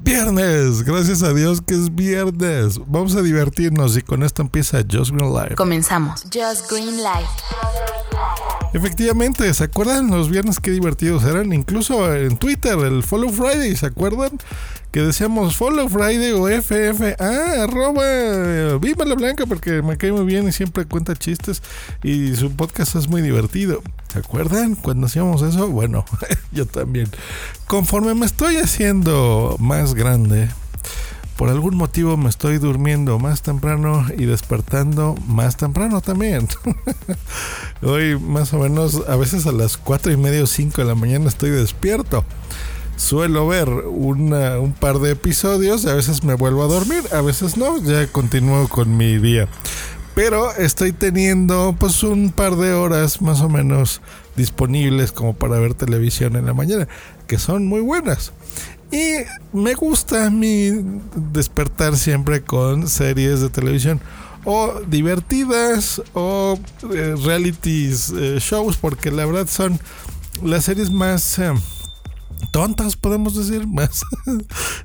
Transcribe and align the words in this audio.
Viernes, 0.00 0.84
gracias 0.84 1.22
a 1.22 1.32
Dios 1.34 1.60
que 1.60 1.74
es 1.74 1.94
viernes. 1.94 2.78
Vamos 2.86 3.16
a 3.16 3.22
divertirnos 3.22 3.96
y 3.96 4.02
con 4.02 4.22
esto 4.22 4.42
empieza 4.42 4.78
Just 4.90 5.10
Green 5.10 5.32
Life. 5.32 5.54
Comenzamos. 5.56 6.22
Just 6.32 6.70
Green 6.70 6.96
Life. 6.98 7.87
Efectivamente, 8.74 9.52
¿se 9.54 9.64
acuerdan 9.64 10.08
los 10.10 10.28
viernes 10.28 10.60
qué 10.60 10.70
divertidos 10.70 11.24
eran? 11.24 11.52
Incluso 11.54 12.14
en 12.14 12.36
Twitter, 12.36 12.78
el 12.78 13.02
Follow 13.02 13.30
Friday, 13.30 13.74
¿se 13.74 13.86
acuerdan? 13.86 14.30
Que 14.92 15.00
decíamos 15.00 15.56
Follow 15.56 15.88
Friday 15.88 16.32
o 16.32 16.48
FF, 16.48 17.16
ah, 17.18 17.62
arroba, 17.62 18.76
viva 18.78 19.06
la 19.06 19.14
blanca 19.14 19.46
porque 19.46 19.80
me 19.80 19.96
cae 19.96 20.12
muy 20.12 20.26
bien 20.26 20.46
y 20.48 20.52
siempre 20.52 20.84
cuenta 20.84 21.16
chistes 21.16 21.62
y 22.02 22.36
su 22.36 22.50
podcast 22.52 22.94
es 22.96 23.08
muy 23.08 23.22
divertido. 23.22 23.82
¿Se 24.12 24.18
acuerdan 24.18 24.74
cuando 24.74 25.06
hacíamos 25.06 25.40
eso? 25.40 25.68
Bueno, 25.68 26.04
yo 26.52 26.66
también. 26.66 27.08
Conforme 27.66 28.14
me 28.14 28.26
estoy 28.26 28.56
haciendo 28.56 29.56
más 29.58 29.94
grande, 29.94 30.48
por 31.38 31.50
algún 31.50 31.76
motivo 31.76 32.16
me 32.16 32.28
estoy 32.28 32.58
durmiendo 32.58 33.20
más 33.20 33.42
temprano 33.42 34.04
y 34.18 34.24
despertando 34.24 35.14
más 35.28 35.56
temprano 35.56 36.00
también. 36.00 36.48
Hoy 37.82 38.18
más 38.18 38.52
o 38.52 38.58
menos 38.58 39.04
a 39.06 39.14
veces 39.14 39.46
a 39.46 39.52
las 39.52 39.76
4 39.76 40.10
y 40.10 40.16
media 40.16 40.42
o 40.42 40.48
5 40.48 40.82
de 40.82 40.88
la 40.88 40.96
mañana 40.96 41.28
estoy 41.28 41.50
despierto. 41.50 42.24
Suelo 42.96 43.46
ver 43.46 43.68
un 43.68 44.74
par 44.80 44.98
de 44.98 45.12
episodios, 45.12 45.86
a 45.86 45.94
veces 45.94 46.24
me 46.24 46.34
vuelvo 46.34 46.64
a 46.64 46.66
dormir, 46.66 47.04
a 47.12 47.20
veces 47.20 47.56
no, 47.56 47.78
ya 47.78 48.04
continúo 48.08 48.66
con 48.66 48.96
mi 48.96 49.18
día. 49.18 49.46
Pero 50.16 50.52
estoy 50.56 50.90
teniendo 50.90 51.76
pues 51.78 52.02
un 52.02 52.32
par 52.32 52.56
de 52.56 52.72
horas 52.72 53.22
más 53.22 53.42
o 53.42 53.48
menos 53.48 54.00
disponibles 54.34 55.12
como 55.12 55.34
para 55.34 55.60
ver 55.60 55.74
televisión 55.74 56.34
en 56.34 56.46
la 56.46 56.54
mañana, 56.54 56.88
que 57.28 57.38
son 57.38 57.68
muy 57.68 57.80
buenas. 57.80 58.32
Y 58.90 59.16
me 59.52 59.74
gusta 59.74 60.26
a 60.26 60.30
mí 60.30 60.70
despertar 61.14 61.96
siempre 61.96 62.42
con 62.42 62.88
series 62.88 63.40
de 63.40 63.50
televisión 63.50 64.00
o 64.44 64.80
divertidas 64.86 66.00
o 66.14 66.58
eh, 66.94 67.14
realities 67.22 68.10
eh, 68.16 68.38
shows 68.40 68.78
porque 68.78 69.10
la 69.10 69.26
verdad 69.26 69.46
son 69.46 69.78
las 70.42 70.64
series 70.64 70.90
más 70.90 71.38
eh, 71.38 71.52
tontas 72.50 72.96
podemos 72.96 73.34
decir 73.36 73.66
más 73.68 74.02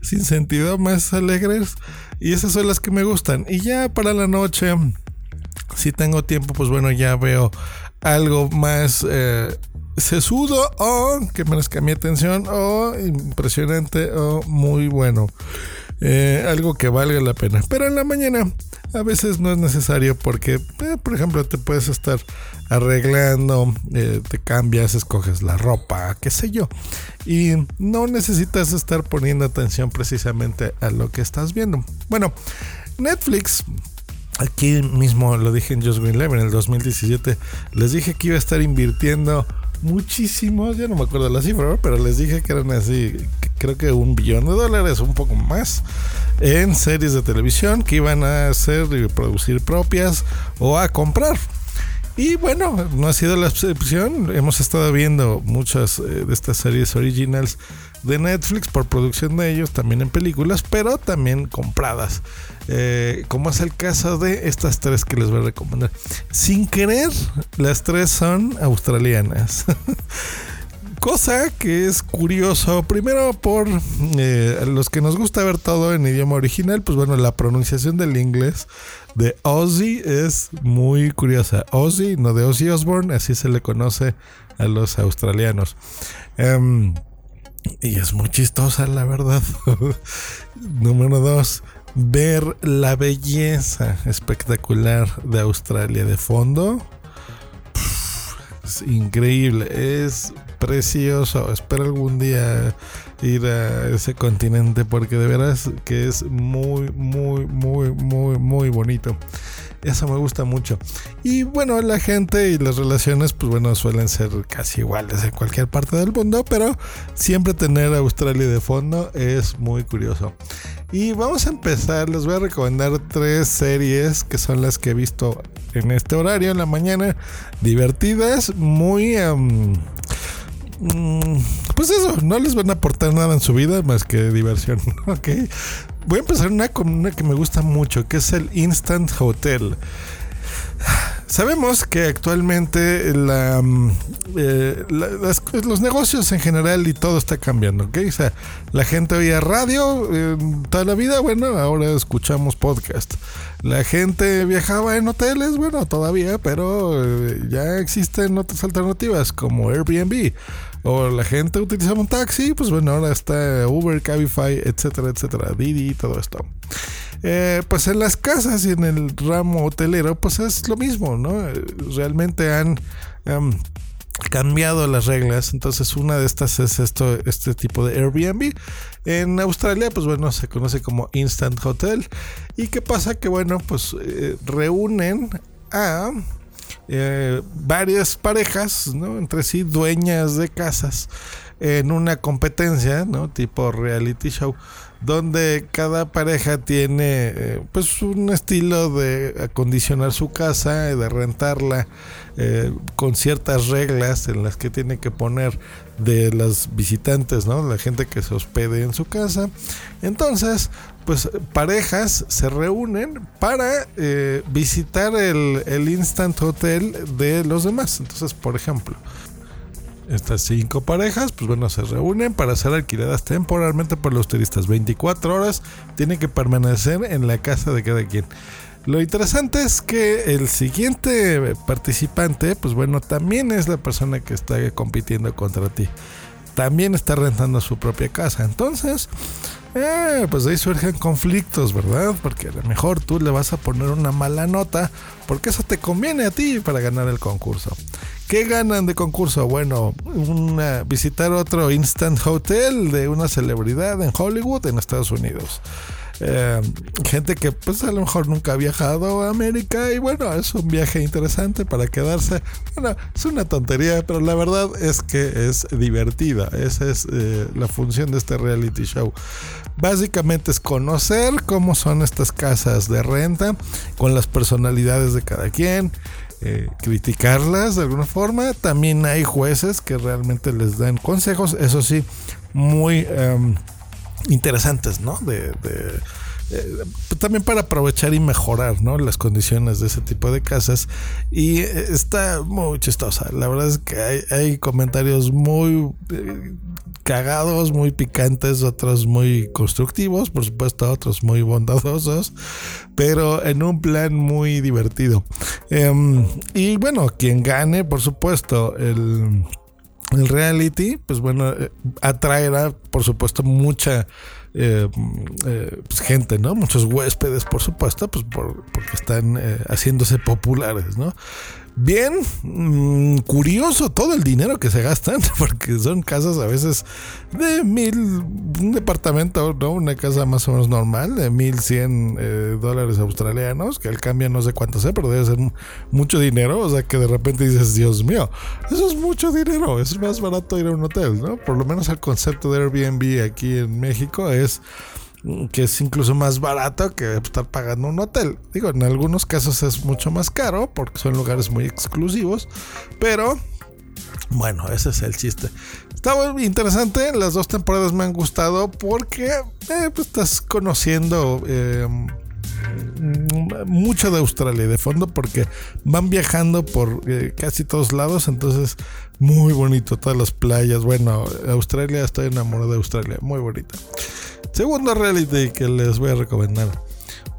sin 0.01 0.25
sentido 0.25 0.77
más 0.77 1.13
alegres 1.13 1.75
y 2.19 2.33
esas 2.33 2.53
son 2.53 2.67
las 2.67 2.79
que 2.79 2.91
me 2.91 3.03
gustan. 3.03 3.45
Y 3.47 3.61
ya 3.61 3.87
para 3.93 4.13
la 4.13 4.27
noche 4.27 4.73
si 5.75 5.91
tengo 5.91 6.23
tiempo 6.23 6.53
pues 6.53 6.69
bueno 6.69 6.91
ya 6.91 7.15
veo 7.15 7.51
algo 8.03 8.49
más 8.49 9.05
sesudo 9.97 10.71
o 10.77 11.19
que 11.33 11.45
merezca 11.45 11.81
mi 11.81 11.91
atención 11.91 12.45
o 12.49 12.93
impresionante 12.99 14.11
o 14.11 14.41
muy 14.43 14.87
bueno. 14.87 15.27
Eh, 16.05 16.45
algo 16.49 16.73
que 16.73 16.89
valga 16.89 17.21
la 17.21 17.33
pena. 17.33 17.61
Pero 17.69 17.87
en 17.87 17.95
la 17.95 18.03
mañana 18.03 18.51
a 18.93 19.03
veces 19.03 19.39
no 19.39 19.53
es 19.53 19.57
necesario 19.57 20.17
porque, 20.17 20.55
eh, 20.55 20.97
por 21.01 21.15
ejemplo, 21.15 21.45
te 21.45 21.57
puedes 21.57 21.87
estar 21.87 22.19
arreglando, 22.69 23.73
eh, 23.93 24.21
te 24.27 24.37
cambias, 24.37 24.95
escoges 24.95 25.41
la 25.41 25.55
ropa, 25.55 26.17
qué 26.19 26.29
sé 26.29 26.51
yo. 26.51 26.67
Y 27.25 27.53
no 27.77 28.07
necesitas 28.07 28.73
estar 28.73 29.03
poniendo 29.03 29.45
atención 29.45 29.91
precisamente 29.91 30.73
a 30.81 30.89
lo 30.89 31.09
que 31.09 31.21
estás 31.21 31.53
viendo. 31.53 31.85
Bueno, 32.09 32.33
Netflix 32.97 33.63
Aquí 34.39 34.81
mismo 34.81 35.37
lo 35.37 35.51
dije 35.51 35.73
en 35.73 35.81
Just 35.81 35.99
Green 35.99 36.17
Live 36.17 36.33
en 36.33 36.45
el 36.45 36.51
2017. 36.51 37.37
Les 37.73 37.91
dije 37.91 38.13
que 38.13 38.27
iba 38.27 38.35
a 38.35 38.39
estar 38.39 38.61
invirtiendo 38.61 39.45
muchísimos, 39.83 40.77
ya 40.77 40.87
no 40.87 40.95
me 40.95 41.03
acuerdo 41.03 41.29
la 41.29 41.41
cifra, 41.41 41.77
pero 41.81 41.97
les 41.97 42.17
dije 42.17 42.41
que 42.41 42.53
eran 42.53 42.71
así, 42.71 43.17
creo 43.57 43.77
que 43.77 43.91
un 43.91 44.15
billón 44.15 44.45
de 44.45 44.51
dólares, 44.51 44.99
un 44.99 45.13
poco 45.13 45.35
más, 45.35 45.83
en 46.39 46.73
series 46.73 47.13
de 47.13 47.21
televisión 47.21 47.83
que 47.83 47.97
iban 47.97 48.23
a 48.23 48.47
hacer 48.47 48.87
y 48.93 49.07
producir 49.07 49.61
propias 49.61 50.23
o 50.59 50.77
a 50.77 50.89
comprar. 50.89 51.37
Y 52.15 52.35
bueno, 52.35 52.87
no 52.93 53.07
ha 53.07 53.13
sido 53.13 53.35
la 53.35 53.47
excepción. 53.47 54.35
Hemos 54.35 54.59
estado 54.59 54.91
viendo 54.91 55.41
muchas 55.43 55.97
eh, 55.97 56.25
de 56.25 56.33
estas 56.33 56.57
series 56.57 56.95
originals 56.95 57.57
de 58.03 58.19
Netflix 58.19 58.67
por 58.67 58.85
producción 58.85 59.35
de 59.37 59.51
ellos, 59.51 59.71
también 59.71 60.01
en 60.01 60.09
películas, 60.09 60.63
pero 60.69 60.99
también 60.99 61.47
compradas. 61.47 62.21
Eh, 62.67 63.25
como 63.29 63.49
es 63.49 63.61
el 63.61 63.73
caso 63.73 64.17
de 64.19 64.47
estas 64.47 64.79
tres 64.79 65.05
que 65.05 65.15
les 65.15 65.29
voy 65.31 65.39
a 65.39 65.45
recomendar. 65.45 65.89
Sin 66.31 66.67
querer, 66.67 67.09
las 67.57 67.81
tres 67.83 68.11
son 68.11 68.57
australianas. 68.61 69.65
Cosa 71.03 71.49
que 71.49 71.85
es 71.85 72.01
curioso, 72.01 72.81
primero 72.83 73.33
por 73.33 73.67
eh, 74.17 74.63
los 74.65 74.89
que 74.89 75.01
nos 75.01 75.17
gusta 75.17 75.43
ver 75.43 75.57
todo 75.57 75.93
en 75.93 76.07
idioma 76.07 76.35
original, 76.35 76.81
pues 76.81 76.95
bueno, 76.95 77.17
la 77.17 77.35
pronunciación 77.35 77.97
del 77.97 78.15
inglés 78.15 78.69
de 79.13 79.35
Ozzy 79.41 80.01
es 80.05 80.51
muy 80.61 81.11
curiosa. 81.11 81.65
Ozzy, 81.71 82.15
no 82.15 82.33
de 82.33 82.45
Ozzy 82.45 82.69
Osbourne, 82.69 83.13
así 83.13 83.35
se 83.35 83.49
le 83.49 83.59
conoce 83.59 84.15
a 84.57 84.63
los 84.63 84.97
australianos. 84.97 85.75
Em, 86.37 86.93
y 87.81 87.99
es 87.99 88.13
muy 88.13 88.29
chistosa, 88.29 88.87
la 88.87 89.03
verdad. 89.03 89.43
Número 90.55 91.19
dos, 91.19 91.63
ver 91.95 92.55
la 92.61 92.95
belleza 92.95 93.97
espectacular 94.05 95.21
de 95.23 95.41
Australia 95.41 96.05
de 96.05 96.15
fondo. 96.15 96.81
es 98.63 98.81
increíble, 98.83 100.05
es 100.05 100.33
precioso. 100.65 101.51
Espero 101.51 101.83
algún 101.83 102.19
día 102.19 102.73
ir 103.21 103.45
a 103.45 103.89
ese 103.89 104.13
continente 104.13 104.85
porque 104.85 105.17
de 105.17 105.27
veras 105.27 105.69
que 105.83 106.07
es 106.07 106.23
muy, 106.23 106.89
muy, 106.91 107.45
muy, 107.45 107.91
muy, 107.91 108.37
muy 108.37 108.69
bonito. 108.69 109.17
Eso 109.81 110.07
me 110.07 110.15
gusta 110.15 110.45
mucho. 110.45 110.79
Y 111.21 111.43
bueno, 111.43 111.81
la 111.81 111.99
gente 111.99 112.51
y 112.51 112.57
las 112.57 112.77
relaciones, 112.77 113.33
pues 113.33 113.49
bueno, 113.49 113.75
suelen 113.75 114.07
ser 114.07 114.29
casi 114.47 114.79
iguales 114.79 115.25
en 115.25 115.31
cualquier 115.31 115.67
parte 115.67 115.97
del 115.97 116.13
mundo, 116.13 116.45
pero 116.45 116.77
siempre 117.13 117.53
tener 117.53 117.93
Australia 117.93 118.47
de 118.47 118.61
fondo 118.61 119.11
es 119.13 119.59
muy 119.59 119.83
curioso. 119.83 120.33
Y 120.93 121.11
vamos 121.11 121.47
a 121.47 121.49
empezar, 121.49 122.09
les 122.09 122.25
voy 122.25 122.35
a 122.35 122.39
recomendar 122.39 122.97
tres 123.09 123.49
series 123.49 124.23
que 124.23 124.37
son 124.37 124.61
las 124.61 124.77
que 124.77 124.91
he 124.91 124.93
visto 124.93 125.41
en 125.73 125.91
este 125.91 126.15
horario, 126.15 126.51
en 126.51 126.57
la 126.57 126.65
mañana, 126.65 127.17
divertidas, 127.61 128.55
muy... 128.55 129.17
pues 131.75 131.89
eso, 131.89 132.17
no 132.21 132.39
les 132.39 132.55
van 132.55 132.69
a 132.69 132.73
aportar 132.73 133.13
nada 133.13 133.33
en 133.33 133.39
su 133.39 133.53
vida 133.53 133.81
más 133.81 134.03
que 134.03 134.31
diversión. 134.31 134.79
Ok. 135.05 135.29
Voy 136.05 136.17
a 136.17 136.21
empezar 136.21 136.47
una 136.47 136.67
con 136.67 136.89
una 136.89 137.11
que 137.11 137.23
me 137.23 137.33
gusta 137.33 137.61
mucho, 137.61 138.07
que 138.07 138.17
es 138.17 138.33
el 138.33 138.49
Instant 138.53 139.11
Hotel. 139.19 139.77
Sabemos 141.33 141.85
que 141.87 142.03
actualmente 142.03 143.11
mm, 143.11 143.89
eh, 144.37 144.85
los 144.87 145.81
negocios 145.81 146.31
en 146.31 146.39
general 146.39 146.87
y 146.87 146.93
todo 146.93 147.17
está 147.17 147.39
cambiando, 147.39 147.85
¿ok? 147.85 147.97
O 148.07 148.11
sea, 148.11 148.33
la 148.71 148.85
gente 148.85 149.15
oía 149.15 149.39
radio 149.39 150.09
eh, 150.13 150.37
toda 150.69 150.85
la 150.85 150.93
vida, 150.93 151.21
bueno, 151.21 151.47
ahora 151.57 151.89
escuchamos 151.89 152.55
podcast. 152.55 153.15
La 153.63 153.83
gente 153.83 154.45
viajaba 154.45 154.95
en 154.95 155.07
hoteles, 155.07 155.57
bueno, 155.57 155.87
todavía, 155.87 156.37
pero 156.37 157.03
eh, 157.03 157.39
ya 157.49 157.79
existen 157.79 158.37
otras 158.37 158.63
alternativas 158.63 159.33
como 159.33 159.71
Airbnb. 159.71 160.33
O 160.83 161.09
la 161.09 161.23
gente 161.23 161.59
utilizaba 161.59 161.99
un 161.99 162.07
taxi, 162.07 162.53
pues 162.53 162.69
bueno, 162.69 162.91
ahora 162.91 163.11
está 163.11 163.67
Uber, 163.67 164.03
Cabify, 164.03 164.61
etcétera, 164.63 165.09
etcétera, 165.09 165.53
Didi, 165.57 165.95
todo 165.95 166.19
esto. 166.19 166.45
Eh, 167.23 167.61
pues 167.67 167.87
en 167.87 167.99
las 167.99 168.17
casas 168.17 168.65
y 168.65 168.71
en 168.71 168.83
el 168.83 169.15
ramo 169.15 169.65
hotelero, 169.65 170.15
pues 170.15 170.39
es 170.39 170.67
lo 170.67 170.75
mismo, 170.75 171.17
¿no? 171.17 171.47
Realmente 171.95 172.53
han 172.53 172.79
cambiado 174.29 174.87
las 174.87 175.05
reglas. 175.05 175.53
Entonces, 175.53 175.95
una 175.95 176.17
de 176.17 176.25
estas 176.25 176.59
es 176.59 176.79
esto, 176.79 177.17
este 177.25 177.53
tipo 177.55 177.85
de 177.85 177.99
Airbnb. 177.99 178.53
En 179.05 179.39
Australia, 179.39 179.89
pues 179.89 180.05
bueno, 180.05 180.31
se 180.31 180.47
conoce 180.47 180.81
como 180.81 181.09
Instant 181.13 181.63
Hotel. 181.65 182.07
¿Y 182.55 182.67
qué 182.67 182.81
pasa? 182.81 183.15
Que 183.15 183.27
bueno, 183.27 183.57
pues 183.59 183.95
eh, 184.01 184.37
reúnen 184.45 185.29
a 185.71 186.11
eh, 186.87 187.41
varias 187.55 188.15
parejas, 188.15 188.93
¿no? 188.93 189.17
Entre 189.17 189.43
sí, 189.43 189.63
dueñas 189.63 190.35
de 190.35 190.49
casas 190.49 191.09
en 191.59 191.91
una 191.91 192.17
competencia, 192.17 193.05
¿no? 193.05 193.29
Tipo 193.29 193.71
reality 193.71 194.29
show, 194.29 194.55
donde 195.05 195.67
cada 195.71 196.11
pareja 196.11 196.57
tiene 196.57 197.33
eh, 197.35 197.61
pues 197.71 198.01
un 198.01 198.29
estilo 198.29 198.89
de 198.89 199.35
acondicionar 199.43 200.13
su 200.13 200.31
casa, 200.31 200.95
de 200.95 201.09
rentarla 201.09 201.87
eh, 202.37 202.73
con 202.95 203.15
ciertas 203.15 203.67
reglas 203.67 204.27
en 204.27 204.43
las 204.43 204.57
que 204.57 204.69
tiene 204.69 204.97
que 204.97 205.11
poner 205.11 205.59
de 205.97 206.31
las 206.33 206.75
visitantes, 206.75 207.45
¿no? 207.45 207.67
La 207.67 207.77
gente 207.77 208.05
que 208.07 208.21
se 208.21 208.33
hospede 208.33 208.83
en 208.83 208.93
su 208.93 209.05
casa. 209.05 209.49
Entonces, 210.01 210.69
pues 211.05 211.29
parejas 211.51 212.25
se 212.29 212.49
reúnen 212.49 213.27
para 213.39 213.87
eh, 213.97 214.41
visitar 214.51 215.13
el, 215.15 215.63
el 215.65 215.89
instant 215.89 216.41
hotel 216.41 216.95
de 217.17 217.43
los 217.43 217.65
demás. 217.65 217.99
Entonces, 217.99 218.33
por 218.33 218.55
ejemplo, 218.55 218.95
Estas 220.09 220.41
cinco 220.41 220.81
parejas, 220.81 221.31
pues 221.31 221.47
bueno, 221.47 221.69
se 221.69 221.81
reúnen 221.83 222.33
para 222.33 222.55
ser 222.55 222.73
alquiladas 222.73 223.23
temporalmente 223.23 223.95
por 223.95 224.13
los 224.13 224.27
turistas. 224.27 224.67
24 224.67 225.33
horas 225.33 225.63
tienen 225.95 226.19
que 226.19 226.27
permanecer 226.27 227.03
en 227.05 227.27
la 227.27 227.37
casa 227.37 227.71
de 227.71 227.83
cada 227.83 228.05
quien. 228.05 228.25
Lo 228.85 228.99
interesante 229.01 229.63
es 229.63 229.81
que 229.81 230.35
el 230.35 230.49
siguiente 230.49 231.53
participante, 231.65 232.55
pues 232.57 232.73
bueno, 232.73 232.99
también 232.99 233.51
es 233.53 233.69
la 233.69 233.77
persona 233.77 234.19
que 234.19 234.33
está 234.33 234.71
compitiendo 234.71 235.33
contra 235.35 235.69
ti. 235.69 235.87
También 236.53 236.93
está 236.93 237.15
rentando 237.15 237.61
su 237.61 237.77
propia 237.77 238.09
casa. 238.09 238.43
Entonces, 238.43 239.07
eh, 239.73 240.27
pues 240.29 240.45
ahí 240.45 240.57
surgen 240.57 240.93
conflictos, 240.93 241.73
¿verdad? 241.73 242.13
Porque 242.21 242.49
a 242.49 242.51
lo 242.51 242.61
mejor 242.63 242.99
tú 242.99 243.21
le 243.21 243.31
vas 243.31 243.53
a 243.53 243.57
poner 243.57 243.87
una 243.87 244.11
mala 244.11 244.47
nota 244.47 244.91
porque 245.27 245.49
eso 245.49 245.63
te 245.63 245.77
conviene 245.77 246.25
a 246.25 246.31
ti 246.31 246.59
para 246.59 246.81
ganar 246.81 247.07
el 247.07 247.19
concurso. 247.19 247.75
¿Qué 248.27 248.45
ganan 248.45 248.85
de 248.85 248.95
concurso? 248.95 249.47
Bueno, 249.47 249.93
visitar 250.87 251.31
otro 251.31 251.69
instant 251.71 252.19
hotel 252.25 252.91
de 252.91 253.07
una 253.07 253.27
celebridad 253.27 254.01
en 254.01 254.11
Hollywood, 254.17 254.65
en 254.65 254.79
Estados 254.79 255.11
Unidos. 255.11 255.61
Eh, 256.19 256.61
gente 257.05 257.35
que 257.35 257.51
pues 257.51 257.83
a 257.83 257.91
lo 257.91 258.01
mejor 258.01 258.27
nunca 258.27 258.53
ha 258.53 258.55
viajado 258.55 259.23
a 259.23 259.29
América 259.29 259.91
y 259.91 259.97
bueno, 259.97 260.31
es 260.33 260.53
un 260.53 260.67
viaje 260.67 261.01
interesante 261.01 261.65
para 261.65 261.87
quedarse. 261.87 262.41
Bueno, 262.75 262.95
es 263.13 263.25
una 263.25 263.45
tontería, 263.45 264.05
pero 264.05 264.19
la 264.19 264.35
verdad 264.35 264.69
es 264.79 265.01
que 265.01 265.47
es 265.49 265.67
divertida. 265.71 266.49
Esa 266.53 266.89
es 266.89 267.07
eh, 267.11 267.47
la 267.55 267.67
función 267.67 268.11
de 268.11 268.17
este 268.17 268.37
reality 268.37 268.83
show. 268.83 269.13
Básicamente 269.77 270.51
es 270.51 270.59
conocer 270.59 271.43
cómo 271.45 271.75
son 271.75 272.03
estas 272.03 272.31
casas 272.31 272.87
de 272.87 273.01
renta 273.01 273.55
con 273.97 274.13
las 274.13 274.27
personalidades 274.27 275.13
de 275.13 275.23
cada 275.23 275.49
quien. 275.49 275.91
Eh, 276.45 276.67
criticarlas 276.79 277.75
de 277.75 277.83
alguna 277.83 278.05
forma. 278.05 278.53
También 278.53 279.05
hay 279.05 279.23
jueces 279.23 279.79
que 279.79 279.97
realmente 279.97 280.51
les 280.51 280.77
dan 280.77 280.97
consejos, 280.97 281.55
eso 281.57 281.81
sí, 281.81 282.03
muy 282.51 283.07
em, 283.09 283.55
interesantes, 284.27 284.99
¿no? 284.99 285.17
De, 285.21 285.53
eh, 286.53 287.15
también 287.17 287.43
para 287.43 287.61
aprovechar 287.61 288.13
y 288.13 288.19
mejorar 288.19 288.81
¿no? 288.81 288.97
las 288.97 289.17
condiciones 289.17 289.79
de 289.79 289.87
ese 289.87 290.01
tipo 290.01 290.31
de 290.31 290.41
casas. 290.41 290.87
Y 291.31 291.61
eh, 291.61 291.85
está 291.89 292.41
muy 292.41 292.79
chistosa. 292.79 293.29
La 293.31 293.47
verdad 293.47 293.67
es 293.67 293.79
que 293.79 294.25
hay, 294.29 294.57
comentarios 294.57 295.31
muy 295.31 295.91
eh, 296.11 296.53
cagados 297.03 297.71
muy 297.71 297.91
picantes 297.91 298.63
otros 298.63 299.05
muy 299.05 299.49
constructivos 299.51 300.29
por 300.29 300.45
supuesto 300.45 300.89
otros 300.89 301.21
muy 301.21 301.41
bondadosos 301.41 302.33
pero 302.95 303.43
en 303.45 303.61
un 303.63 303.81
plan 303.81 304.13
muy 304.13 304.61
divertido. 304.61 305.23
Em, 305.69 306.25
y 306.53 306.77
bueno 306.77 307.07
quien 307.07 307.43
gane 307.43 307.83
por 307.83 307.99
supuesto 307.99 308.75
el 308.77 310.27
reality, 310.27 310.97
pues 310.97 311.19
bueno, 311.19 311.53
atraerá, 312.01 312.71
por 312.91 313.03
supuesto, 313.03 313.43
mucha 313.43 314.07
eh, 314.53 314.87
eh, 315.45 315.81
pues 315.87 316.01
gente, 316.01 316.37
¿no? 316.39 316.55
Muchos 316.55 316.85
huéspedes, 316.85 317.45
por 317.45 317.61
supuesto, 317.61 318.07
pues 318.07 318.25
porque 318.29 318.93
están 318.93 319.39
haciéndose 319.67 320.19
populares, 320.19 320.97
¿no? 320.97 321.13
Bien 321.75 322.13
mm, 322.43 323.19
curioso 323.19 323.89
todo 323.89 324.13
el 324.13 324.23
dinero 324.23 324.59
que 324.59 324.69
se 324.69 324.81
gastan, 324.81 325.21
porque 325.37 325.79
son 325.79 326.01
casas 326.01 326.37
a 326.37 326.47
veces 326.47 326.85
de 327.31 327.63
mil, 327.63 327.95
un 328.59 328.71
departamento, 328.73 329.55
¿no? 329.59 329.71
Una 329.71 329.95
casa 329.95 330.25
más 330.25 330.47
o 330.47 330.51
menos 330.51 330.67
normal, 330.67 331.15
de 331.15 331.29
mil 331.29 331.59
cien 331.59 332.17
eh, 332.19 332.57
dólares 332.61 332.99
australianos, 332.99 333.79
que 333.79 333.89
el 333.89 333.99
cambio 333.99 334.29
no 334.29 334.41
sé 334.41 334.53
cuánto 334.53 334.79
sea, 334.79 334.93
pero 334.93 335.09
debe 335.09 335.25
ser 335.25 335.37
mucho 335.91 336.19
dinero, 336.19 336.59
o 336.59 336.69
sea 336.69 336.83
que 336.83 336.97
de 336.97 337.07
repente 337.07 337.47
dices, 337.47 337.75
Dios 337.75 338.03
mío, 338.03 338.29
eso 338.71 338.87
es 338.87 338.95
mucho 338.95 339.31
dinero, 339.31 339.79
es 339.79 339.99
más 339.99 340.21
barato 340.21 340.57
ir 340.59 340.67
a 340.67 340.71
un 340.71 340.83
hotel, 340.83 341.19
¿no? 341.21 341.37
Por 341.37 341.57
lo 341.57 341.65
menos 341.65 341.89
el 341.89 341.99
concepto 341.99 342.51
de 342.51 342.61
Airbnb 342.61 343.23
aquí 343.23 343.57
en 343.57 343.79
México 343.79 344.29
es 344.29 344.61
que 345.51 345.63
es 345.63 345.81
incluso 345.81 346.13
más 346.15 346.39
barato 346.39 346.93
que 346.95 347.15
estar 347.15 347.45
pagando 347.45 347.87
un 347.87 347.99
hotel. 347.99 348.37
Digo, 348.53 348.69
en 348.69 348.83
algunos 348.83 349.25
casos 349.25 349.63
es 349.63 349.85
mucho 349.85 350.11
más 350.11 350.29
caro 350.29 350.71
porque 350.73 350.99
son 350.99 351.13
lugares 351.13 351.49
muy 351.49 351.65
exclusivos, 351.65 352.49
pero 352.99 353.39
bueno, 354.29 354.67
ese 354.69 354.89
es 354.89 355.01
el 355.01 355.15
chiste. 355.15 355.49
Está 355.93 356.13
interesante, 356.39 357.15
las 357.15 357.33
dos 357.33 357.47
temporadas 357.47 357.93
me 357.93 358.03
han 358.03 358.13
gustado 358.13 358.69
porque 358.69 359.27
eh, 359.27 359.89
pues 359.93 360.07
estás 360.07 360.41
conociendo 360.41 361.41
eh, 361.47 361.87
mucho 363.65 364.11
de 364.11 364.17
Australia 364.17 364.67
de 364.67 364.77
fondo 364.77 365.07
porque 365.07 365.47
van 365.85 366.09
viajando 366.09 366.65
por 366.65 367.01
eh, 367.07 367.33
casi 367.37 367.63
todos 367.63 367.93
lados, 367.93 368.27
entonces 368.27 368.75
muy 369.19 369.53
bonito, 369.53 369.97
todas 369.97 370.17
las 370.17 370.31
playas. 370.31 370.83
Bueno, 370.83 371.23
Australia, 371.47 372.03
estoy 372.03 372.27
enamorado 372.27 372.71
de 372.71 372.77
Australia, 372.77 373.17
muy 373.21 373.39
bonita. 373.39 373.77
Segundo 374.53 374.93
reality 374.93 375.49
que 375.49 375.67
les 375.67 375.97
voy 375.97 376.11
a 376.11 376.15
recomendar. 376.15 376.69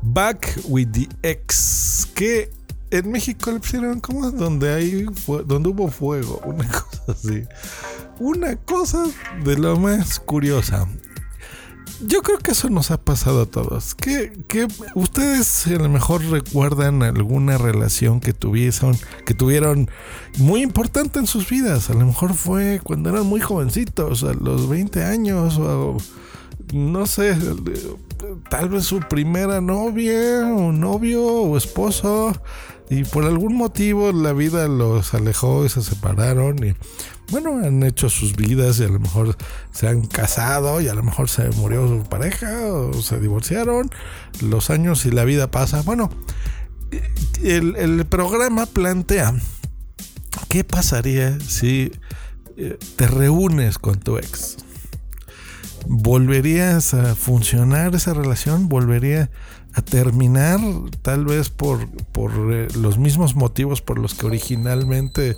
Back 0.02 0.58
with 0.64 0.88
the 0.88 1.08
Ex. 1.22 2.08
Que 2.12 2.50
en 2.90 3.12
México 3.12 3.52
le 3.52 3.61
pusieron 3.61 4.00
como 4.00 4.32
donde 4.32 4.75
hay 4.75 5.06
donde 5.46 5.69
hubo 5.69 5.88
fuego. 5.93 6.40
Una 6.44 6.69
cosa 6.69 7.12
así. 7.12 7.44
Una 8.19 8.56
cosa 8.56 9.05
de 9.44 9.56
lo 9.56 9.78
más 9.78 10.19
curiosa. 10.19 10.88
Yo 12.00 12.22
creo 12.22 12.38
que 12.38 12.50
eso 12.50 12.69
nos 12.69 12.90
ha 12.90 13.00
pasado 13.00 13.43
a 13.43 13.46
todos. 13.46 13.94
Que, 13.94 14.32
que 14.49 14.66
ustedes 14.96 15.69
a 15.69 15.70
lo 15.70 15.88
mejor 15.88 16.25
recuerdan 16.25 17.05
alguna 17.05 17.58
relación 17.58 18.19
que 18.19 18.32
tuvieron, 18.32 18.99
que 19.25 19.34
tuvieron 19.34 19.88
muy 20.38 20.62
importante 20.62 21.20
en 21.20 21.28
sus 21.28 21.49
vidas. 21.49 21.90
A 21.90 21.94
lo 21.94 22.06
mejor 22.06 22.34
fue 22.34 22.81
cuando 22.82 23.11
eran 23.11 23.25
muy 23.25 23.40
jovencitos, 23.40 24.25
a 24.25 24.34
los 24.34 24.69
20 24.69 25.05
años 25.05 25.58
o 25.58 25.96
no 26.72 27.06
sé, 27.06 27.37
tal 28.50 28.69
vez 28.69 28.84
su 28.84 29.00
primera 29.00 29.61
novia 29.61 30.46
o 30.46 30.72
novio 30.72 31.25
o 31.25 31.56
esposo 31.56 32.32
y 32.90 33.05
por 33.05 33.25
algún 33.25 33.56
motivo 33.56 34.12
la 34.12 34.32
vida 34.32 34.69
los 34.69 35.14
alejó 35.14 35.64
y 35.64 35.69
se 35.69 35.82
separaron 35.82 36.64
y 36.64 36.75
bueno, 37.31 37.58
han 37.64 37.82
hecho 37.82 38.11
sus 38.11 38.37
vidas 38.37 38.78
y 38.81 38.84
a 38.84 38.88
lo 38.88 39.00
mejor 39.00 39.37
se 39.72 39.88
han 39.88 40.02
casado 40.02 40.81
y 40.81 40.88
a 40.88 40.94
lo 40.94 41.02
mejor 41.02 41.28
se 41.28 41.49
murió 41.50 41.88
su 41.88 42.02
pareja 42.08 42.66
o 42.66 42.93
se 42.93 43.19
divorciaron, 43.19 43.90
los 44.43 44.69
años 44.69 45.06
y 45.06 45.11
la 45.11 45.25
vida 45.25 45.50
pasa. 45.50 45.81
Bueno, 45.82 46.11
el, 47.43 47.76
el 47.76 48.05
programa 48.05 48.66
plantea 48.66 49.34
qué 50.49 50.64
pasaría 50.64 51.40
si 51.40 51.93
eh, 52.56 52.78
te 52.96 53.06
reúnes 53.06 53.78
con 53.78 53.99
tu 53.99 54.19
ex 54.19 54.58
volverías 55.86 56.94
a 56.94 57.14
funcionar 57.14 57.94
esa 57.94 58.14
relación, 58.14 58.69
volvería 58.69 59.30
a 59.75 59.82
terminar 59.82 60.61
tal 61.02 61.25
vez 61.25 61.50
por, 61.50 61.88
por 62.12 62.32
eh, 62.52 62.68
los 62.76 62.99
mismos 62.99 63.35
motivos 63.35 63.82
por 63.82 63.99
los 63.99 64.14
que 64.14 64.26
originalmente 64.26 65.37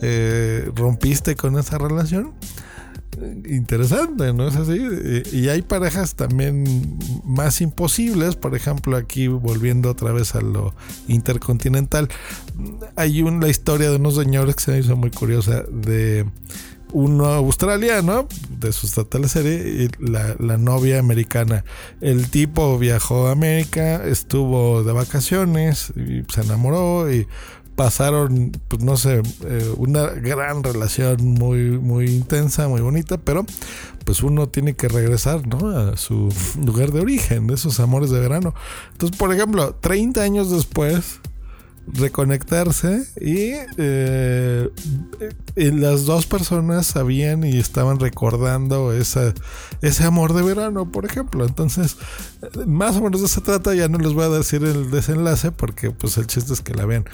eh, 0.00 0.70
rompiste 0.74 1.34
con 1.34 1.58
esa 1.58 1.78
relación. 1.78 2.32
Interesante, 3.46 4.32
¿no 4.32 4.48
es 4.48 4.56
así? 4.56 4.80
Y 5.32 5.48
hay 5.48 5.60
parejas 5.60 6.14
también 6.14 6.98
más 7.24 7.60
imposibles, 7.60 8.36
por 8.36 8.54
ejemplo, 8.54 8.96
aquí 8.96 9.28
volviendo 9.28 9.90
otra 9.90 10.12
vez 10.12 10.34
a 10.34 10.40
lo 10.40 10.74
intercontinental, 11.08 12.08
hay 12.96 13.20
una 13.20 13.48
historia 13.48 13.90
de 13.90 13.96
unos 13.96 14.16
señores 14.16 14.56
que 14.56 14.62
se 14.62 14.72
me 14.72 14.78
hizo 14.78 14.96
muy 14.96 15.10
curiosa 15.10 15.62
de 15.70 16.24
uno 16.92 17.26
australiano 17.26 18.26
de 18.58 18.72
su 18.72 18.86
serie 18.86 19.84
y 19.84 20.04
la, 20.04 20.36
la, 20.38 20.56
novia 20.58 20.98
americana. 20.98 21.64
El 22.00 22.30
tipo 22.30 22.78
viajó 22.78 23.28
a 23.28 23.32
América, 23.32 24.04
estuvo 24.04 24.82
de 24.84 24.92
vacaciones 24.92 25.92
y 25.96 26.22
se 26.32 26.42
enamoró 26.42 27.12
y 27.12 27.26
pasaron, 27.76 28.52
pues 28.68 28.82
no 28.82 28.96
sé, 28.96 29.22
eh, 29.46 29.74
una 29.76 30.06
gran 30.08 30.62
relación 30.62 31.24
muy, 31.24 31.78
muy 31.78 32.06
intensa, 32.06 32.68
muy 32.68 32.80
bonita, 32.80 33.18
pero 33.18 33.46
pues 34.04 34.22
uno 34.22 34.48
tiene 34.48 34.74
que 34.74 34.88
regresar, 34.88 35.46
¿no? 35.46 35.68
A 35.68 35.96
su 35.96 36.28
lugar 36.64 36.92
de 36.92 37.00
origen, 37.00 37.46
de 37.46 37.54
esos 37.54 37.80
amores 37.80 38.10
de 38.10 38.20
verano. 38.20 38.54
Entonces, 38.92 39.16
por 39.16 39.32
ejemplo, 39.32 39.74
30 39.80 40.22
años 40.22 40.50
después, 40.50 41.20
reconectarse 41.86 43.04
y 43.20 43.52
eh, 43.76 44.70
las 45.56 46.04
dos 46.04 46.26
personas 46.26 46.86
sabían 46.86 47.44
y 47.44 47.58
estaban 47.58 47.98
recordando 47.98 48.92
esa, 48.92 49.34
ese 49.80 50.04
amor 50.04 50.32
de 50.32 50.42
verano, 50.42 50.90
por 50.90 51.04
ejemplo. 51.04 51.44
Entonces, 51.44 51.96
más 52.66 52.96
o 52.96 53.02
menos 53.02 53.20
de 53.20 53.26
eso 53.26 53.36
se 53.36 53.40
trata. 53.40 53.74
Ya 53.74 53.88
no 53.88 53.98
les 53.98 54.12
voy 54.12 54.24
a 54.24 54.28
decir 54.28 54.64
el 54.64 54.90
desenlace 54.90 55.52
porque 55.52 55.90
pues 55.90 56.16
el 56.18 56.26
chiste 56.26 56.52
es 56.52 56.60
que 56.60 56.74
la 56.74 56.86
vean. 56.86 57.04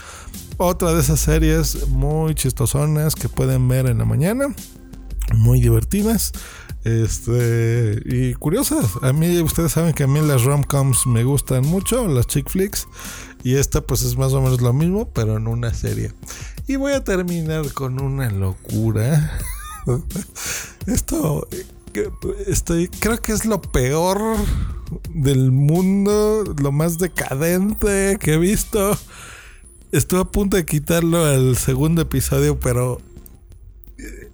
Otra 0.59 0.93
de 0.93 1.01
esas 1.01 1.21
series 1.21 1.89
muy 1.89 2.35
chistosonas 2.35 3.15
que 3.15 3.29
pueden 3.29 3.69
ver 3.69 3.87
en 3.87 3.99
la 3.99 4.05
mañana, 4.05 4.47
muy 5.35 5.61
divertidas. 5.61 6.33
Este, 6.89 8.01
y 8.07 8.33
curiosas. 8.35 8.93
A 9.03 9.13
mí, 9.13 9.41
ustedes 9.43 9.73
saben 9.73 9.93
que 9.93 10.05
a 10.05 10.07
mí 10.07 10.21
las 10.21 10.45
rom-coms 10.45 11.07
me 11.07 11.23
gustan 11.23 11.67
mucho, 11.67 12.09
las 12.09 12.27
chick 12.27 12.49
flicks. 12.49 12.89
Y 13.45 13.57
esta, 13.57 13.83
pues 13.83 14.03
es 14.03 14.17
más 14.17 14.33
o 14.33 14.41
menos 14.41 14.63
lo 14.63 14.73
mismo, 14.73 15.11
pero 15.11 15.37
en 15.37 15.49
una 15.49 15.75
serie. 15.75 16.13
Y 16.67 16.77
voy 16.77 16.93
a 16.93 17.05
terminar 17.05 17.71
con 17.75 18.01
una 18.01 18.31
locura. 18.31 19.39
Esto, 20.87 21.47
estoy, 22.47 22.89
creo 22.89 23.21
que 23.21 23.33
es 23.33 23.45
lo 23.45 23.61
peor 23.61 24.19
del 25.11 25.53
mundo, 25.53 26.45
lo 26.59 26.73
más 26.73 26.97
decadente 26.97 28.17
que 28.19 28.35
he 28.35 28.39
visto. 28.39 28.97
Estuve 29.93 30.21
a 30.21 30.25
punto 30.25 30.57
de 30.57 30.65
quitarlo 30.65 31.25
al 31.25 31.57
segundo 31.57 32.03
episodio, 32.03 32.59
pero 32.59 33.01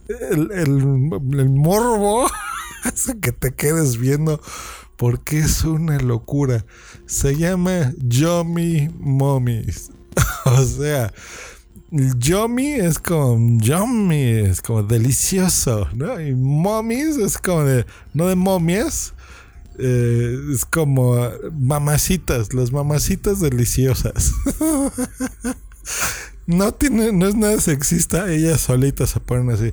el, 0.08 0.50
el, 0.52 1.48
morbo 1.50 2.26
hace 2.84 3.18
que 3.18 3.32
te 3.32 3.54
quedes 3.54 3.96
viendo 3.96 4.40
porque 4.96 5.38
es 5.38 5.64
una 5.64 5.98
locura. 5.98 6.64
Se 7.06 7.36
llama 7.36 7.92
Yummy 7.98 8.90
Mommies. 8.98 9.90
o 10.44 10.64
sea, 10.64 11.12
Yummy 11.90 12.72
es 12.72 12.98
como 12.98 13.60
yummy, 13.60 14.22
es 14.22 14.60
como 14.60 14.82
delicioso, 14.82 15.88
¿no? 15.94 16.20
Y 16.20 16.34
Mommies 16.34 17.16
es 17.18 17.38
como 17.38 17.62
de, 17.64 17.86
no 18.12 18.26
de 18.26 18.34
momias, 18.34 19.14
eh, 19.78 20.36
es 20.52 20.64
como 20.64 21.16
mamacitas, 21.52 22.52
las 22.52 22.72
mamacitas 22.72 23.40
deliciosas. 23.40 24.32
no 26.46 26.72
tiene, 26.72 27.12
no 27.12 27.26
es 27.26 27.34
nada 27.34 27.60
sexista, 27.60 28.30
ellas 28.30 28.60
solitas 28.60 29.10
se 29.10 29.20
ponen 29.20 29.50
así. 29.50 29.72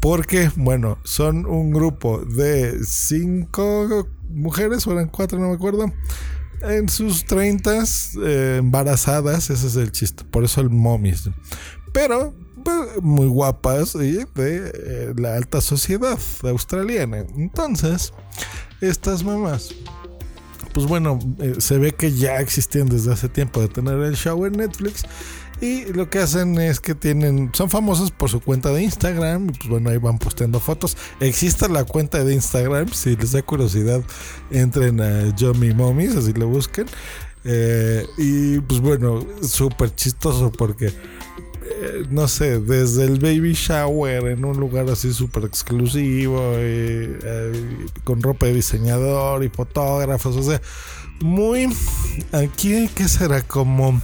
Porque, 0.00 0.50
bueno, 0.56 0.98
son 1.04 1.46
un 1.46 1.70
grupo 1.70 2.24
de 2.24 2.84
cinco 2.84 4.08
mujeres, 4.28 4.86
o 4.86 4.92
eran 4.92 5.08
cuatro, 5.08 5.38
no 5.38 5.48
me 5.48 5.54
acuerdo. 5.54 5.92
En 6.62 6.88
sus 6.88 7.24
treintas, 7.24 8.12
eh, 8.24 8.56
embarazadas, 8.58 9.50
ese 9.50 9.66
es 9.68 9.76
el 9.76 9.92
chiste. 9.92 10.24
Por 10.24 10.42
eso 10.42 10.60
el 10.60 10.70
momis. 10.70 11.30
Pero 11.92 12.34
pues, 12.64 13.02
muy 13.02 13.28
guapas 13.28 13.94
y 13.94 14.24
de 14.34 14.72
eh, 14.74 15.14
la 15.16 15.36
alta 15.36 15.60
sociedad 15.60 16.18
australiana. 16.42 17.18
Entonces, 17.36 18.12
estas 18.80 19.22
mamás 19.22 19.74
pues 20.74 20.86
bueno, 20.86 21.18
eh, 21.40 21.56
se 21.58 21.78
ve 21.78 21.92
que 21.92 22.12
ya 22.12 22.38
existían 22.38 22.88
desde 22.88 23.12
hace 23.12 23.28
tiempo 23.28 23.60
de 23.60 23.66
tener 23.66 23.98
el 23.98 24.14
show 24.14 24.44
en 24.44 24.52
Netflix 24.52 25.02
y 25.60 25.86
lo 25.92 26.08
que 26.08 26.20
hacen 26.20 26.58
es 26.58 26.78
que 26.78 26.94
tienen, 26.94 27.50
son 27.52 27.68
famosos 27.68 28.10
por 28.10 28.30
su 28.30 28.40
cuenta 28.40 28.70
de 28.70 28.82
Instagram. 28.82 29.48
Y 29.50 29.52
pues 29.52 29.68
bueno, 29.68 29.90
ahí 29.90 29.98
van 29.98 30.18
posteando 30.18 30.60
fotos. 30.60 30.96
Existe 31.20 31.68
la 31.68 31.84
cuenta 31.84 32.22
de 32.22 32.34
Instagram. 32.34 32.88
Si 32.92 33.16
les 33.16 33.32
da 33.32 33.42
curiosidad, 33.42 34.02
entren 34.50 35.00
a 35.00 35.34
Yomi 35.36 35.74
Mommies, 35.74 36.16
así 36.16 36.32
lo 36.32 36.48
busquen. 36.48 36.86
Eh, 37.44 38.06
y 38.18 38.60
pues 38.60 38.80
bueno, 38.80 39.24
súper 39.42 39.94
chistoso 39.94 40.52
porque, 40.52 40.86
eh, 40.86 42.04
no 42.10 42.28
sé, 42.28 42.60
desde 42.60 43.04
el 43.04 43.18
baby 43.18 43.54
shower 43.54 44.26
en 44.26 44.44
un 44.44 44.58
lugar 44.58 44.88
así 44.90 45.12
súper 45.12 45.44
exclusivo, 45.44 46.40
eh, 46.56 47.52
con 48.04 48.22
ropa 48.22 48.46
de 48.46 48.54
diseñador 48.54 49.42
y 49.44 49.48
fotógrafos, 49.48 50.36
o 50.36 50.42
sea, 50.42 50.60
muy... 51.20 51.68
Aquí, 52.32 52.88
¿qué 52.94 53.08
será? 53.08 53.42
Como 53.42 54.00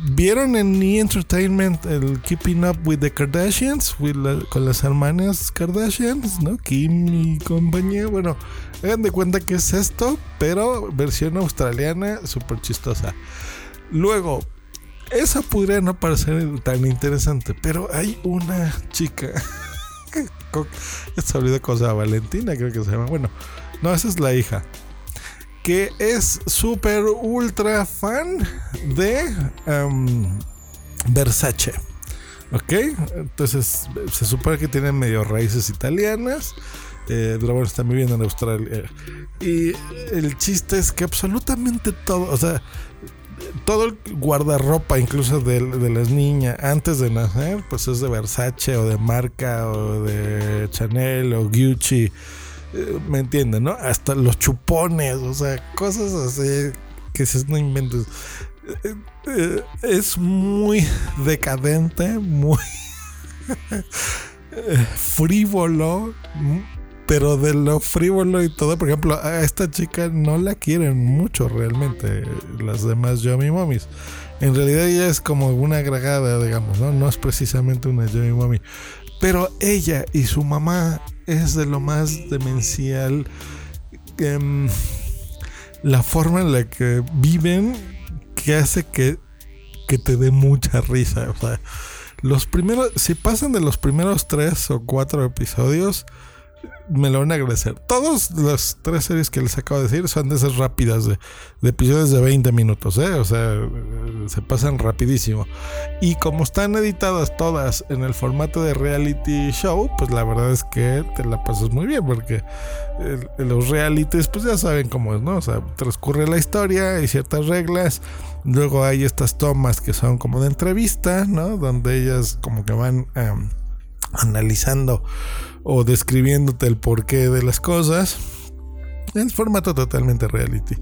¿Vieron 0.00 0.54
en 0.54 0.80
E! 0.80 1.00
Entertainment 1.00 1.84
el 1.86 2.20
Keeping 2.22 2.64
Up 2.64 2.78
with 2.84 2.98
the 2.98 3.10
Kardashians? 3.10 3.96
con 4.48 4.64
las 4.64 4.84
hermanas 4.84 5.50
Kardashians, 5.50 6.40
¿no? 6.40 6.56
Kim 6.56 7.08
y 7.08 7.38
compañía. 7.38 8.06
Bueno, 8.06 8.36
hagan 8.82 9.02
de 9.02 9.10
cuenta 9.10 9.40
que 9.40 9.54
es 9.54 9.72
esto, 9.72 10.16
pero 10.38 10.92
versión 10.92 11.36
australiana, 11.36 12.20
súper 12.24 12.60
chistosa. 12.60 13.12
Luego, 13.90 14.40
esa 15.10 15.42
podría 15.42 15.80
no 15.80 15.98
parecer 15.98 16.60
tan 16.60 16.86
interesante, 16.86 17.54
pero 17.54 17.88
hay 17.92 18.20
una 18.22 18.72
chica. 18.90 19.28
se 21.24 21.38
olvidó 21.38 21.60
cosa, 21.60 21.92
Valentina, 21.92 22.54
creo 22.56 22.72
que 22.72 22.84
se 22.84 22.90
llama. 22.92 23.06
Bueno, 23.06 23.30
no, 23.82 23.92
esa 23.92 24.06
es 24.06 24.20
la 24.20 24.32
hija 24.32 24.62
que 25.68 25.92
es 25.98 26.40
súper 26.46 27.04
ultra 27.04 27.84
fan 27.84 28.38
de 28.96 29.22
um, 29.66 30.38
Versace. 31.08 31.74
¿Ok? 32.52 32.72
Entonces 33.14 33.86
se 34.10 34.24
supone 34.24 34.56
que 34.56 34.66
tiene 34.66 34.92
medio 34.92 35.24
raíces 35.24 35.68
italianas. 35.68 36.54
Eh, 37.10 37.36
pero 37.38 37.52
bueno, 37.52 37.66
está 37.66 37.82
viviendo 37.82 38.14
en 38.14 38.22
Australia. 38.22 38.90
Y 39.40 39.74
el 40.10 40.38
chiste 40.38 40.78
es 40.78 40.90
que 40.90 41.04
absolutamente 41.04 41.92
todo, 41.92 42.32
o 42.32 42.36
sea, 42.38 42.62
todo 43.66 43.84
el 43.84 43.98
guardarropa, 44.14 44.98
incluso 44.98 45.38
de, 45.40 45.60
las 45.90 46.08
niñas, 46.08 46.56
antes 46.60 46.98
de 46.98 47.10
nacer, 47.10 47.62
pues 47.68 47.88
es 47.88 48.00
de 48.00 48.08
Versace 48.08 48.74
o 48.78 48.86
de 48.86 48.96
marca 48.96 49.68
o 49.68 50.02
de 50.02 50.66
Chanel 50.70 51.34
o 51.34 51.44
Gucci. 51.44 52.10
Eh, 52.74 52.98
¿Me 53.08 53.20
entienden, 53.20 53.64
no? 53.64 53.70
Hasta 53.72 54.14
los 54.14 54.38
chupones, 54.38 55.14
o 55.16 55.34
sea, 55.34 55.74
cosas 55.74 56.12
así 56.12 56.72
que 57.12 57.26
si 57.26 57.44
no 57.46 57.56
inventes. 57.56 58.06
Eh, 58.84 58.94
eh, 59.26 59.62
es 59.82 60.18
muy 60.18 60.86
decadente, 61.24 62.18
muy 62.18 62.58
frívolo, 64.96 66.14
pero 67.06 67.38
de 67.38 67.54
lo 67.54 67.80
frívolo 67.80 68.42
y 68.42 68.54
todo, 68.54 68.76
por 68.76 68.88
ejemplo, 68.88 69.18
a 69.22 69.40
esta 69.40 69.70
chica 69.70 70.10
no 70.12 70.36
la 70.36 70.54
quieren 70.54 70.98
mucho 70.98 71.48
realmente 71.48 72.24
las 72.60 72.84
demás 72.84 73.22
Yummy 73.22 73.50
Mommies. 73.50 73.88
En 74.40 74.54
realidad 74.54 74.86
ella 74.86 75.08
es 75.08 75.20
como 75.20 75.48
una 75.48 75.78
agregada, 75.78 76.44
digamos, 76.44 76.78
¿no? 76.78 76.92
No 76.92 77.08
es 77.08 77.16
precisamente 77.16 77.88
una 77.88 78.06
Yummy 78.06 78.32
Mommy. 78.32 78.60
Pero 79.20 79.48
ella 79.60 80.04
y 80.12 80.24
su 80.24 80.44
mamá 80.44 81.00
es 81.28 81.54
de 81.54 81.66
lo 81.66 81.78
más 81.78 82.28
demencial. 82.30 83.28
Em, 84.18 84.68
la 85.82 86.02
forma 86.02 86.40
en 86.40 86.52
la 86.52 86.68
que 86.68 87.04
viven 87.14 87.76
que 88.34 88.56
hace 88.56 88.84
que, 88.84 89.18
que 89.86 89.98
te 89.98 90.16
dé 90.16 90.30
mucha 90.30 90.80
risa. 90.80 91.30
O 91.30 91.36
sea, 91.36 91.60
los 92.22 92.46
primeros, 92.46 92.90
si 92.96 93.14
pasan 93.14 93.52
de 93.52 93.60
los 93.60 93.76
primeros 93.76 94.26
tres 94.26 94.70
o 94.70 94.80
cuatro 94.80 95.24
episodios, 95.24 96.06
me 96.88 97.10
lo 97.10 97.20
van 97.20 97.32
a 97.32 97.34
agradecer. 97.34 97.78
Todas 97.80 98.30
las 98.32 98.78
tres 98.82 99.04
series 99.04 99.30
que 99.30 99.40
les 99.40 99.58
acabo 99.58 99.80
de 99.80 99.88
decir 99.88 100.08
son 100.08 100.28
de 100.28 100.36
esas 100.36 100.56
rápidas, 100.56 101.04
de, 101.04 101.18
episodios 101.62 102.10
de 102.10 102.20
20 102.20 102.50
minutos, 102.52 102.96
¿eh? 102.98 103.14
O 103.14 103.24
sea, 103.24 103.54
se 104.26 104.42
pasan 104.42 104.78
rapidísimo. 104.78 105.46
Y 106.00 106.14
como 106.16 106.44
están 106.44 106.74
editadas 106.76 107.36
todas 107.36 107.84
en 107.90 108.02
el 108.02 108.14
formato 108.14 108.62
de 108.62 108.74
reality 108.74 109.50
show, 109.50 109.90
pues 109.98 110.10
la 110.10 110.24
verdad 110.24 110.50
es 110.50 110.64
que 110.64 111.04
te 111.16 111.24
la 111.24 111.44
pasas 111.44 111.70
muy 111.70 111.86
bien, 111.86 112.04
porque 112.04 112.42
los 113.38 113.68
realities, 113.68 114.28
pues 114.28 114.44
ya 114.44 114.56
saben 114.56 114.88
cómo 114.88 115.14
es, 115.14 115.22
¿no? 115.22 115.36
O 115.36 115.42
sea, 115.42 115.60
transcurre 115.76 116.26
la 116.26 116.38
historia, 116.38 116.96
hay 116.96 117.08
ciertas 117.08 117.46
reglas. 117.46 118.02
Luego 118.44 118.84
hay 118.84 119.04
estas 119.04 119.36
tomas 119.36 119.80
que 119.80 119.92
son 119.92 120.16
como 120.16 120.40
de 120.40 120.46
entrevista, 120.46 121.24
¿no? 121.26 121.58
Donde 121.58 122.02
ellas 122.02 122.38
como 122.40 122.64
que 122.64 122.72
van 122.72 123.08
em, 123.14 123.50
analizando 124.12 125.02
o 125.70 125.84
describiéndote 125.84 126.66
el 126.66 126.78
porqué 126.78 127.28
de 127.28 127.42
las 127.42 127.60
cosas. 127.60 128.16
En 129.14 129.28
formato 129.28 129.74
totalmente 129.74 130.26
reality. 130.26 130.76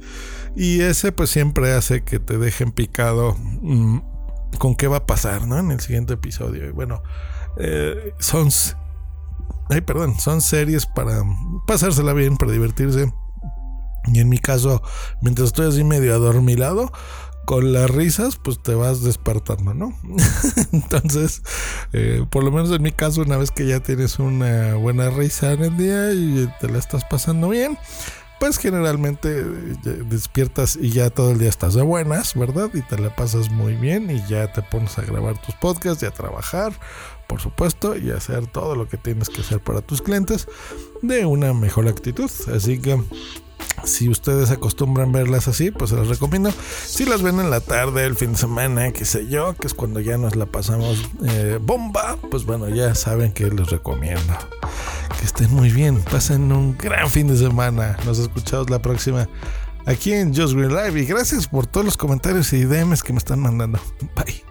Y 0.55 0.81
ese 0.81 1.11
pues 1.11 1.28
siempre 1.28 1.73
hace 1.73 2.05
que 2.05 2.21
te 2.21 2.38
dejen 2.38 2.71
picado 2.71 3.35
mm, 3.62 3.99
con 4.59 4.76
qué 4.76 4.87
va 4.87 4.99
a 4.99 5.07
pasar, 5.07 5.49
¿no? 5.49 5.59
En 5.59 5.73
el 5.73 5.81
siguiente 5.81 6.14
episodio. 6.14 6.69
Y 6.69 6.71
bueno, 6.71 7.02
eh, 7.59 8.14
son... 8.21 8.49
Ay, 9.71 9.81
perdón, 9.81 10.21
son 10.21 10.40
series 10.40 10.87
para 10.87 11.21
pasársela 11.66 12.12
bien, 12.12 12.37
para 12.37 12.52
divertirse. 12.52 13.12
Y 14.07 14.21
en 14.21 14.28
mi 14.28 14.38
caso, 14.38 14.83
mientras 15.21 15.49
estoy 15.49 15.66
así 15.66 15.83
medio 15.83 16.14
adormilado, 16.14 16.93
con 17.46 17.72
las 17.72 17.88
risas, 17.88 18.36
pues 18.36 18.58
te 18.58 18.74
vas 18.74 19.02
despertando, 19.02 19.72
¿no? 19.72 19.96
Entonces, 20.72 21.42
eh, 21.92 22.26
por 22.28 22.44
lo 22.44 22.50
menos 22.50 22.70
en 22.72 22.82
mi 22.82 22.92
caso, 22.92 23.22
una 23.22 23.36
vez 23.36 23.52
que 23.52 23.66
ya 23.66 23.80
tienes 23.80 24.18
una 24.18 24.74
buena 24.74 25.08
risa 25.10 25.52
en 25.52 25.62
el 25.62 25.76
día 25.76 26.12
y 26.12 26.52
te 26.60 26.68
la 26.68 26.78
estás 26.78 27.04
pasando 27.04 27.48
bien, 27.48 27.78
pues 28.40 28.58
generalmente 28.58 29.40
eh, 29.40 30.02
despiertas 30.10 30.76
y 30.76 30.90
ya 30.90 31.08
todo 31.08 31.30
el 31.30 31.38
día 31.38 31.48
estás 31.48 31.74
de 31.74 31.82
buenas, 31.82 32.34
¿verdad? 32.34 32.68
Y 32.74 32.82
te 32.82 32.98
la 32.98 33.14
pasas 33.14 33.48
muy 33.48 33.74
bien 33.74 34.10
y 34.10 34.26
ya 34.28 34.52
te 34.52 34.62
pones 34.62 34.98
a 34.98 35.02
grabar 35.02 35.40
tus 35.40 35.54
podcasts 35.54 36.02
y 36.02 36.06
a 36.06 36.10
trabajar, 36.10 36.72
por 37.28 37.40
supuesto, 37.40 37.96
y 37.96 38.10
a 38.10 38.16
hacer 38.16 38.48
todo 38.48 38.74
lo 38.74 38.88
que 38.88 38.96
tienes 38.96 39.30
que 39.30 39.42
hacer 39.42 39.60
para 39.60 39.82
tus 39.82 40.02
clientes 40.02 40.48
de 41.00 41.24
una 41.24 41.54
mejor 41.54 41.86
actitud. 41.86 42.30
Así 42.52 42.80
que 42.80 43.00
si 43.85 44.09
ustedes 44.09 44.50
acostumbran 44.50 45.12
verlas 45.12 45.49
así, 45.49 45.71
pues 45.71 45.90
se 45.90 45.97
las 45.97 46.09
recomiendo. 46.09 46.52
Si 46.85 47.04
las 47.04 47.23
ven 47.23 47.40
en 47.40 47.50
la 47.50 47.61
tarde, 47.61 48.04
el 48.04 48.16
fin 48.16 48.33
de 48.33 48.38
semana, 48.38 48.92
qué 48.92 49.04
sé 49.04 49.26
yo, 49.28 49.54
que 49.54 49.66
es 49.66 49.75
cuando 49.75 50.00
ya 50.00 50.18
nos 50.18 50.37
la 50.37 50.47
pasamos 50.47 51.09
eh, 51.25 51.59
bomba, 51.61 52.16
pues 52.30 52.45
bueno, 52.45 52.68
ya 52.68 52.95
saben 52.95 53.33
que 53.33 53.47
les 53.50 53.71
recomiendo. 53.71 54.35
que 55.18 55.25
estén 55.25 55.52
muy 55.54 55.71
bien. 55.71 56.00
Pasen 56.02 56.52
un 56.52 56.76
gran 56.76 57.11
fin 57.11 57.28
de 57.28 57.37
semana. 57.37 57.97
Nos 58.04 58.18
escuchamos 58.18 58.71
la 58.71 58.80
próxima 58.80 59.28
aquí 59.87 60.12
en 60.12 60.35
Just 60.35 60.54
Green 60.54 60.75
Live. 60.75 61.00
Y 61.00 61.06
gracias 61.06 61.49
por 61.49 61.66
todos 61.66 61.85
los 61.85 61.97
comentarios 61.97 62.52
y 62.52 62.64
DMs 62.64 63.02
que 63.02 63.12
me 63.12 63.18
están 63.18 63.40
mandando. 63.40 63.80
Bye. 64.14 64.45